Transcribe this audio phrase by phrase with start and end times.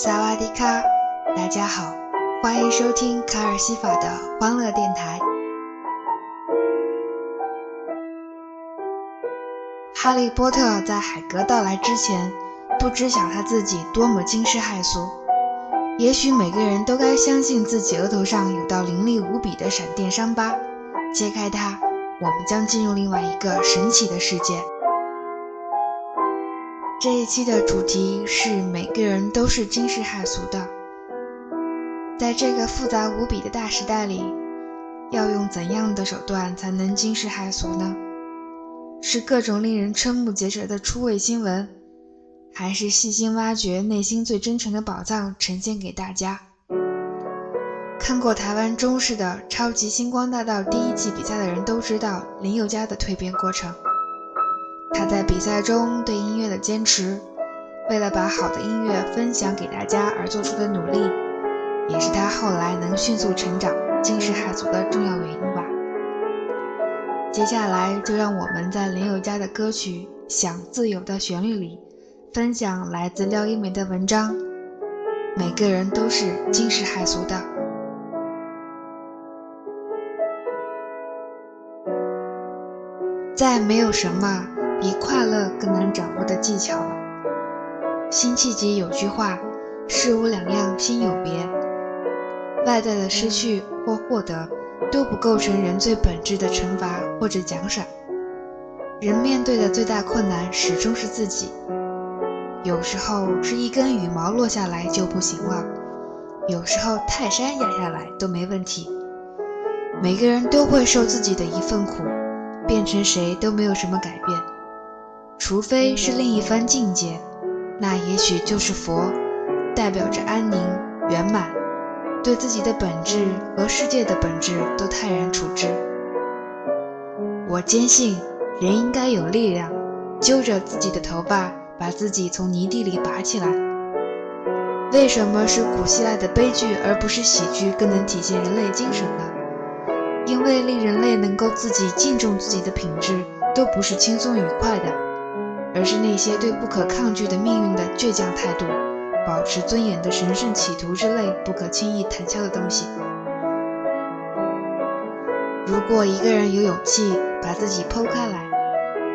[0.00, 0.80] 萨瓦迪卡，
[1.34, 1.92] 大家好，
[2.40, 4.08] 欢迎收听卡尔西法的
[4.38, 5.18] 欢乐电台。
[9.96, 12.32] 哈利波特在海格到来之前，
[12.78, 15.00] 不知晓他自己多么惊世骇俗。
[15.98, 20.54] 也许每个人都该相信自己额头上有道凌厉无比的闪电伤疤，
[21.12, 21.76] 揭开它，
[22.20, 24.62] 我们将进入另外一个神奇的世界。
[27.00, 30.68] 这一期的主题是每个人都是惊世骇俗的，
[32.18, 34.20] 在这个复杂无比的大时代里，
[35.12, 37.94] 要用怎样的手段才能惊世骇俗呢？
[39.00, 41.68] 是各种令人瞠目结舌的出位新闻，
[42.52, 46.40] 还是细心挖掘内心最真诚的宝藏呈现给大家？
[48.00, 53.72] 看过台湾中视的《超级星光大道》第一季比赛的人都知道林宥嘉的蜕变过程。
[54.92, 57.18] 他在比赛中对音乐的坚持，
[57.90, 60.98] 为了把好的音乐分享给大家而做出的努力，
[61.88, 63.72] 也是他后来能迅速成长、
[64.02, 65.64] 惊世骇俗的重要原因吧。
[67.30, 69.90] 接下来就让我们在林宥嘉的歌曲
[70.28, 71.78] 《想自由》的旋律里，
[72.32, 74.34] 分享来自廖一梅的文章：
[75.36, 77.40] 每个人都是惊世骇俗的，
[83.34, 84.46] 再没有什么。
[84.80, 86.92] 比快乐更难掌握的技巧了。
[88.10, 89.38] 辛弃疾有句话
[89.88, 91.32] ：“事无两样心有别。”
[92.64, 94.48] 外在的失去或获得
[94.90, 97.84] 都不构成人最本质的惩罚或者奖赏。
[99.00, 101.50] 人面对的最大困难始终是自己。
[102.64, 105.64] 有时候是一根羽毛落下来就不行了，
[106.48, 108.90] 有时候泰山压下来都没问题。
[110.02, 112.02] 每个人都会受自己的一份苦，
[112.66, 114.38] 变成谁都没有什么改变。
[115.38, 117.20] 除非是另一番境界，
[117.78, 119.10] 那也许就是佛，
[119.74, 120.58] 代表着安宁
[121.08, 121.48] 圆满，
[122.24, 123.24] 对自己的本质
[123.56, 125.68] 和世界的本质都泰然处之。
[127.48, 128.18] 我坚信，
[128.60, 129.72] 人应该有力量，
[130.20, 133.46] 揪着自己的头发，把自己从泥地里拔起来。
[134.92, 139.24] 为什么是古希腊的悲剧而不是喜剧更能体现人类精神呢？
[140.26, 143.18] 因为令人类能够自己敬重自己的品质，
[143.54, 145.07] 都不是轻松愉快的。
[145.74, 148.66] 而是那些对不可抗拒的命运的倔强态度，
[149.26, 152.86] 保持尊严的神圣企图之类不可轻易谈笑的东西。
[155.66, 157.12] 如果一个人有勇气
[157.42, 158.48] 把自己剖开来，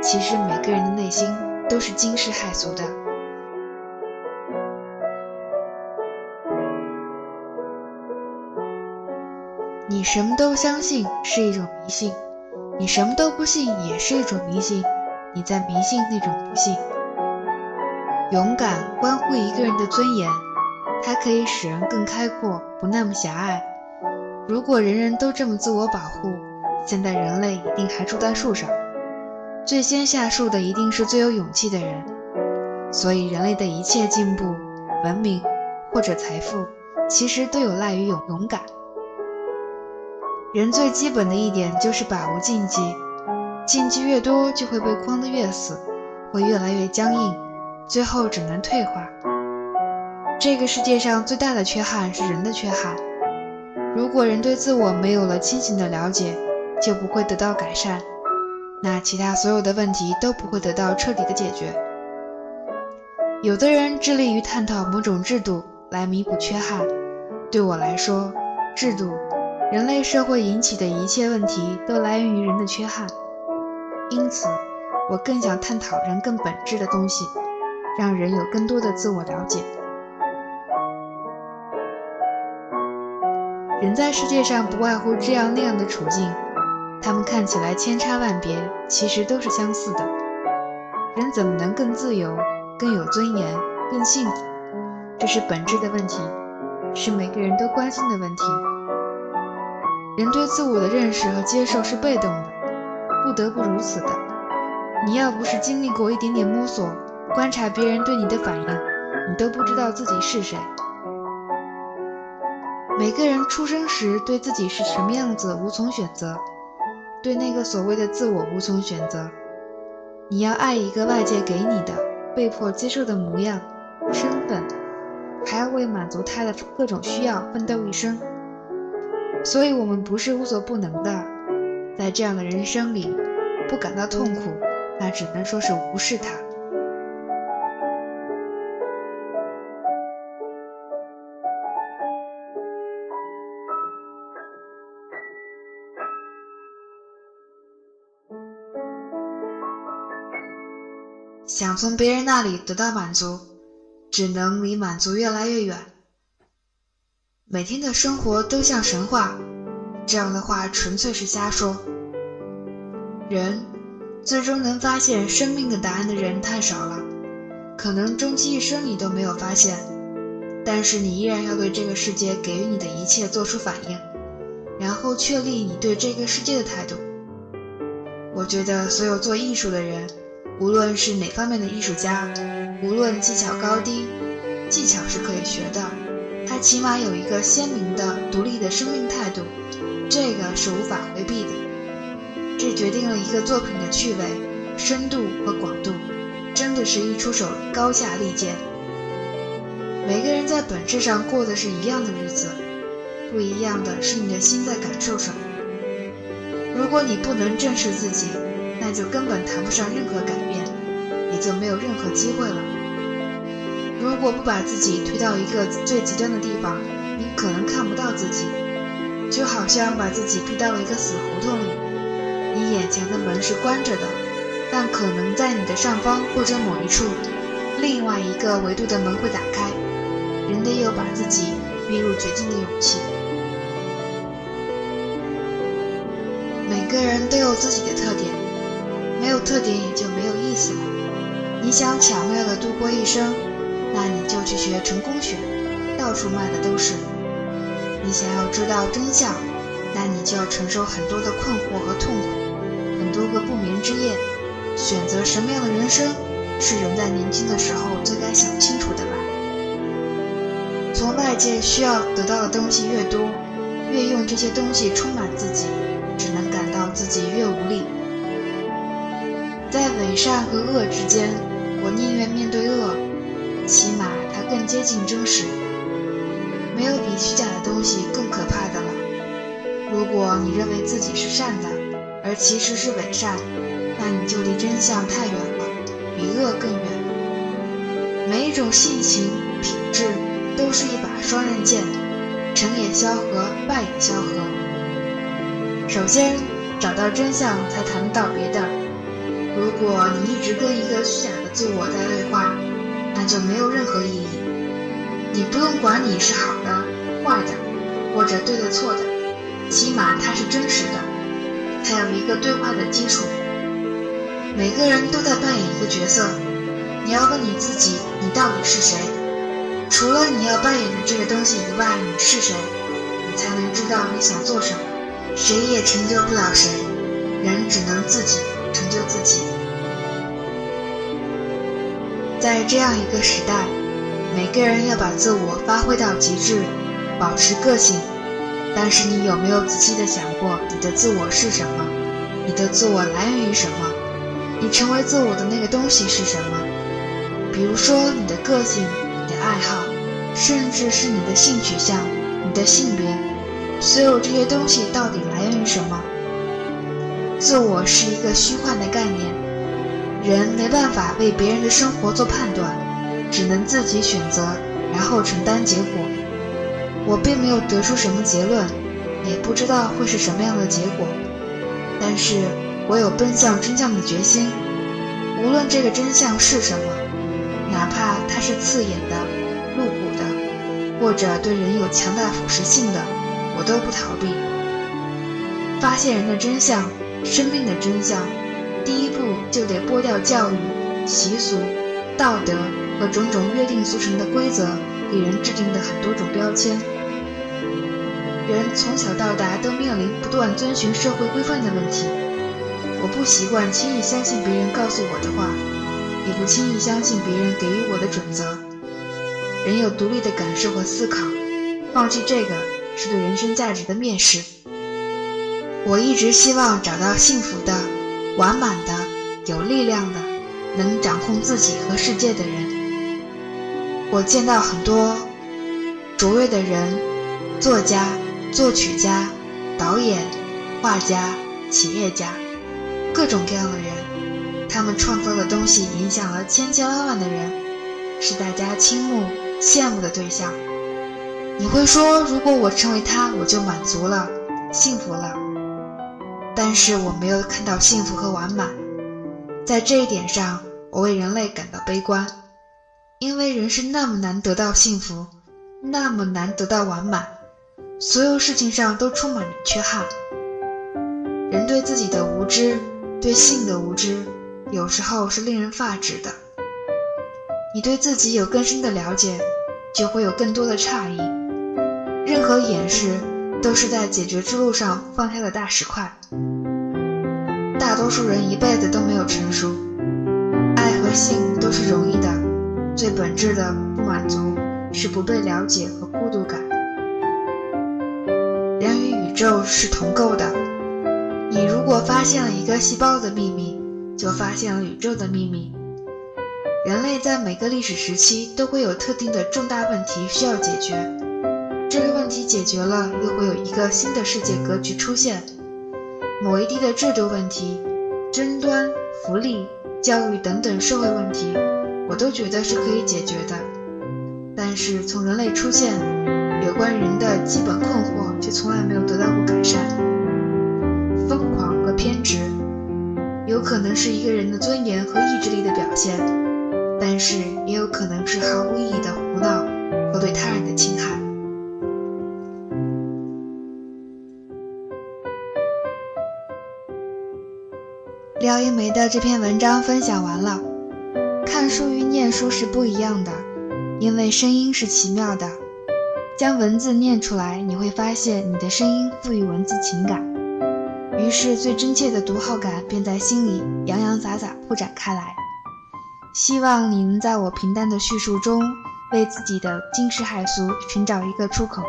[0.02, 1.28] 其实每个人的内心
[1.68, 2.84] 都是惊世骇俗的。
[9.88, 12.14] 你什么都相信是一种迷信，
[12.80, 14.84] 你什么都不信也是一种迷信。
[15.36, 16.76] 你在迷信那种不幸。
[18.32, 20.30] 勇敢关乎一个人的尊严，
[21.04, 23.64] 它可以使人更开阔，不那么狭隘。
[24.48, 26.30] 如果人人都这么自我保护，
[26.86, 28.70] 现在人类一定还住在树上。
[29.66, 32.04] 最先下树的一定是最有勇气的人。
[32.92, 34.56] 所以，人类的一切进步、
[35.04, 35.42] 文明
[35.92, 36.66] 或者财富，
[37.10, 38.62] 其实都有赖于勇勇敢。
[40.54, 42.82] 人最基本的一点就是把握禁忌。
[43.66, 45.80] 禁忌越多，就会被框得越死，
[46.32, 47.36] 会越来越僵硬，
[47.88, 49.08] 最后只能退化。
[50.38, 52.96] 这个世界上最大的缺憾是人的缺憾。
[53.96, 56.36] 如果人对自我没有了清醒的了解，
[56.82, 58.02] 就不会得到改善，
[58.82, 61.74] 那其他所有的问题都不会得到彻底的解决。
[63.44, 66.86] 有的人致力于探讨某种制度来弥补缺憾，
[67.50, 68.34] 对我来说，
[68.76, 69.14] 制度、
[69.72, 73.08] 人类社会引起的一切问题都来源于人的缺憾。
[74.14, 74.48] 因此，
[75.10, 77.26] 我更想探讨人更本质的东西，
[77.98, 79.60] 让人有更多的自我了解。
[83.82, 86.32] 人在世界上不外乎这样那样的处境，
[87.02, 88.56] 他们看起来千差万别，
[88.88, 90.08] 其实都是相似的。
[91.16, 92.38] 人怎么能更自由、
[92.78, 93.58] 更有尊严、
[93.90, 94.32] 更幸福？
[95.18, 96.22] 这是本质的问题，
[96.94, 98.44] 是每个人都关心的问题。
[100.20, 102.53] 人对自我的认识和接受是被动的。
[103.24, 104.08] 不得不如此的。
[105.06, 106.90] 你要不是经历过一点点摸索，
[107.34, 110.58] 观察别人对你的反应，你都不知道自己是谁。
[113.00, 116.38] 每个人出生时对自己是什么样子无从选择，
[117.22, 119.30] 对那个所谓的自我无从选择。
[120.30, 121.94] 你要爱一个外界给你的、
[122.36, 123.60] 被迫接受的模样、
[124.12, 124.64] 身份，
[125.46, 128.18] 还要为满足他的各种需要奋斗一生。
[129.44, 131.33] 所以，我们不是无所不能的。
[131.98, 133.16] 在这样的人生里
[133.70, 134.54] 不感到痛苦
[135.00, 136.44] 那只能说是无视他。
[151.46, 153.40] 想从别人那里得到满足
[154.10, 155.78] 只能离满足越来越远。
[157.46, 159.38] 每天的生活都像神话
[160.06, 161.78] 这样的话纯粹是瞎说。
[163.30, 163.66] 人
[164.24, 167.00] 最终能发现生命的答案的人太少了，
[167.78, 169.78] 可能终其一生你都没有发现，
[170.66, 173.98] 但是你依然要对这个世界给予你的一切做出反应，
[174.80, 176.96] 然后确立你对这个世界的态度。
[178.36, 180.08] 我觉得所有做艺术的人，
[180.60, 182.32] 无论是哪方面的艺术家，
[182.82, 184.06] 无论技巧高低，
[184.70, 185.82] 技巧是可以学的。
[186.46, 189.42] 他起码有一个鲜明的、独立的生命态度，
[190.14, 191.50] 这个是无法回避的。
[192.60, 194.20] 这决定了一个作品的趣味、
[194.78, 195.92] 深度和广度，
[196.54, 198.54] 真的是一出手高下立见。
[200.08, 202.46] 每个人在本质上过的是一样的日子，
[203.32, 205.36] 不一样的是你的心在感受什么。
[206.78, 208.28] 如果你不能正视自己，
[208.80, 210.64] 那就根本谈不上任何改变，
[211.32, 212.58] 也就没有任何机会了。
[214.00, 216.78] 如果不把自己推到一个最极端的地方，
[217.18, 218.46] 你可能看不到自己，
[219.34, 221.66] 就好像把自己逼到了一个死胡同里。
[222.54, 224.04] 你眼前的门是关着的，
[224.72, 227.06] 但可能在你的上方或者某一处，
[227.82, 229.72] 另外一个维度的门会打开。
[230.52, 231.54] 人得有把自己
[231.88, 233.00] 逼入绝境的勇气。
[236.70, 238.30] 每个人都有自己的特点，
[239.20, 240.80] 没有特点也就没有意思了。
[241.64, 243.34] 你想巧妙的度过一生。
[243.96, 245.38] 那你就去学成功学，
[246.00, 246.94] 到处卖的都是。
[248.06, 249.34] 你想要知道真相，
[249.96, 252.28] 那你就要承受很多的困惑和痛苦，
[253.00, 254.12] 很多个不眠之夜。
[254.76, 256.08] 选择什么样的人生，
[256.60, 259.12] 是人在年轻的时候最该想清楚的吧。
[260.94, 263.30] 从外界需要得到的东西越多，
[263.92, 265.68] 越用这些东西充满自己，
[266.18, 267.84] 只能感到自己越无力。
[269.72, 271.30] 在伪善和恶之间，
[271.84, 272.96] 我宁愿面对恶。
[273.66, 275.46] 起码它更接近真实，
[276.76, 277.43] 没有比虚假
[277.84, 278.94] 东西更可怕的了。
[279.92, 281.68] 如果你认为自己是善的，
[282.24, 283.36] 而其实是伪善，
[284.00, 285.66] 那你就离真相太远了，
[286.16, 286.82] 比恶更远。
[288.30, 289.30] 每一种性情
[289.62, 290.06] 品质
[290.56, 291.84] 都是一把双刃剑，
[292.56, 294.30] 成也萧何，败也萧何。
[295.90, 296.38] 首先
[296.80, 298.64] 找到真相，才谈得到别的。
[299.60, 302.56] 如果你一直跟一个虚假的自我在对话，
[303.14, 304.28] 那就没有任何意义。
[305.34, 306.86] 你不用管你是好的、
[307.26, 307.52] 坏的，
[308.14, 309.00] 或者对的、错的，
[309.70, 311.00] 起码它是真实的，
[311.84, 313.24] 它有一个对话的基础。
[314.56, 316.30] 每个人都在扮演一个角色，
[317.06, 318.98] 你要问你自己：你到底是谁？
[319.90, 322.54] 除了你要扮演的这个东西以外，你是谁？
[323.30, 324.80] 你才能知道你想做什么。
[325.36, 326.70] 谁也成就不了谁，
[327.44, 328.40] 人只能自己
[328.72, 329.42] 成就自己。
[332.40, 333.66] 在这样一个时代，
[334.36, 336.62] 每个人要把自我发挥到极致，
[337.24, 338.02] 保持个性。
[338.76, 341.86] 但是你有没有仔细的想过，你的自我是什么？
[342.46, 343.88] 你的自我来源于什么？
[344.60, 346.58] 你成为自我的那个东西是什么？
[347.54, 349.86] 比如说你的个性、你的爱好，
[350.36, 351.96] 甚至是你的性取向、
[352.44, 353.06] 你的性别，
[353.80, 356.02] 所有这些东西到底来源于什么？
[357.40, 359.32] 自我是一个虚幻的概念。
[360.26, 362.76] 人没办法为别人的生活做判断，
[363.32, 364.58] 只能自己选择，
[364.92, 366.04] 然后承担结果。
[367.06, 368.66] 我并没有得出什么结论，
[369.26, 371.06] 也不知道会是什么样的结果，
[372.00, 372.36] 但是
[372.88, 374.48] 我有奔向真相的决心。
[375.44, 376.86] 无论这个真相是什么，
[377.72, 379.16] 哪怕它是刺眼的、
[379.78, 383.00] 露骨的，或者对人有强大腐蚀性的，
[383.58, 384.34] 我都不逃避。
[385.82, 386.90] 发现人的真相，
[387.26, 388.22] 生命的真相。
[388.86, 389.18] 第一步
[389.52, 390.56] 就得剥掉教育、
[391.06, 391.58] 习俗、
[392.18, 392.54] 道德
[393.00, 394.68] 和种种约定俗成的规则
[395.12, 396.80] 给人制定的很多种标签。
[398.48, 402.06] 人从小到大都面临不断遵循社会规范的问题。
[403.02, 405.48] 我不习惯轻易相信别人告诉我的话，
[406.28, 408.58] 也不轻易相信别人给予我的准则。
[409.66, 411.26] 人有独立的感受和思考，
[411.94, 412.56] 放弃这个
[412.96, 414.44] 是对人生价值的蔑视。
[415.86, 417.74] 我一直希望找到幸福的。
[418.36, 418.92] 完满的、
[419.46, 420.20] 有力量的、
[420.76, 422.73] 能掌控自己和世界的人。
[424.14, 425.18] 我见到很多
[426.18, 426.88] 卓越的人，
[427.60, 428.10] 作家、
[428.52, 429.28] 作曲家、
[429.76, 430.22] 导演、
[430.84, 431.34] 画家、
[431.72, 432.30] 企业家，
[433.12, 433.88] 各种各样的人。
[434.70, 437.52] 他们创造的东西影响了千千万万的人，
[438.22, 439.24] 是大家倾慕、
[439.60, 440.54] 羡慕的对象。
[441.58, 444.30] 你会说，如果我成为他，我就满足了，
[444.72, 445.34] 幸福了。
[446.56, 448.70] 但是我没有看到幸福和完满，
[449.66, 452.28] 在这一点上，我为人类感到悲观，
[453.24, 455.28] 因为人是那么难得到幸福，
[455.82, 457.26] 那么难得到完满，
[457.98, 460.04] 所有事情上都充满着缺憾。
[461.50, 462.78] 人对自己的无知，
[463.22, 464.26] 对性的无知，
[464.72, 466.32] 有时候是令人发指的。
[467.74, 469.40] 你对自己有更深的了解，
[469.96, 471.18] 就会有更多的诧异。
[472.30, 473.18] 任何掩饰，
[473.62, 476.14] 都是在解决之路上放下的大石块。
[477.80, 479.74] 大多数人一辈子都没有成熟。
[480.76, 482.28] 爱和性都是容易的，
[482.96, 484.56] 最本质的不满足
[484.92, 486.62] 是不被了解和孤独感。
[488.80, 490.52] 人与宇宙是同构的，
[491.50, 493.80] 你如果发现了一个细胞的秘密，
[494.16, 495.72] 就发现了宇宙的秘密。
[496.86, 500.94] 人类在每个历史时期都会有特定的重大问题需要解决，
[501.90, 505.44] 这个问题解决了，又会有一个新的世界格局出现。
[506.44, 507.82] 某一地的制度问题、
[508.32, 508.88] 争端、
[509.26, 509.66] 福利。
[510.04, 511.54] 教育等等社会问题，
[512.10, 513.56] 我都觉得是可以解决的。
[514.56, 515.94] 但是从人类出现，
[516.66, 519.82] 有关人的基本困惑却从来没有得到过改善。
[521.28, 522.38] 疯狂和偏执，
[523.48, 526.20] 有可能是一个人的尊严和意志力的表现，
[527.00, 529.66] 但是也有可能是毫无意义的胡闹
[530.14, 531.20] 和对他人的侵害。
[538.40, 540.73] 廖一梅的这篇文章分享完了。
[541.54, 543.32] 看书与念书是不一样的，
[544.00, 545.48] 因为声音是奇妙的。
[546.36, 550.20] 将文字念出来，你会发现你的声音赋予文字情感，
[551.20, 555.36] 于是最真切的读后感便在心里洋洋洒洒铺展开来。
[556.34, 558.60] 希望你能在我平淡的叙述中，
[559.12, 561.84] 为自己的惊世骇俗寻找一个出口。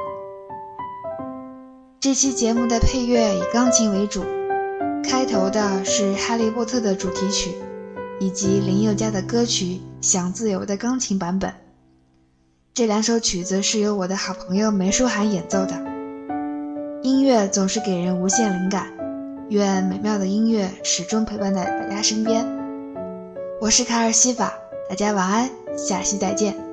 [1.99, 4.26] 这期节目的配乐以钢琴为主。
[5.02, 7.54] 开头的是《哈利波特》的主题曲，
[8.25, 9.64] 以及林宥嘉的歌曲
[10.00, 11.52] 《想自由》的钢琴版本。
[12.73, 15.75] 这两首曲子是由我的好朋友梅舒涵演奏的。
[17.02, 18.90] 音乐总是给人无限灵感，
[19.50, 22.47] 愿美妙的音乐始终陪伴在大家身边。
[23.61, 24.54] 我是卡尔西法，
[24.88, 26.63] 大家晚安，下期再见。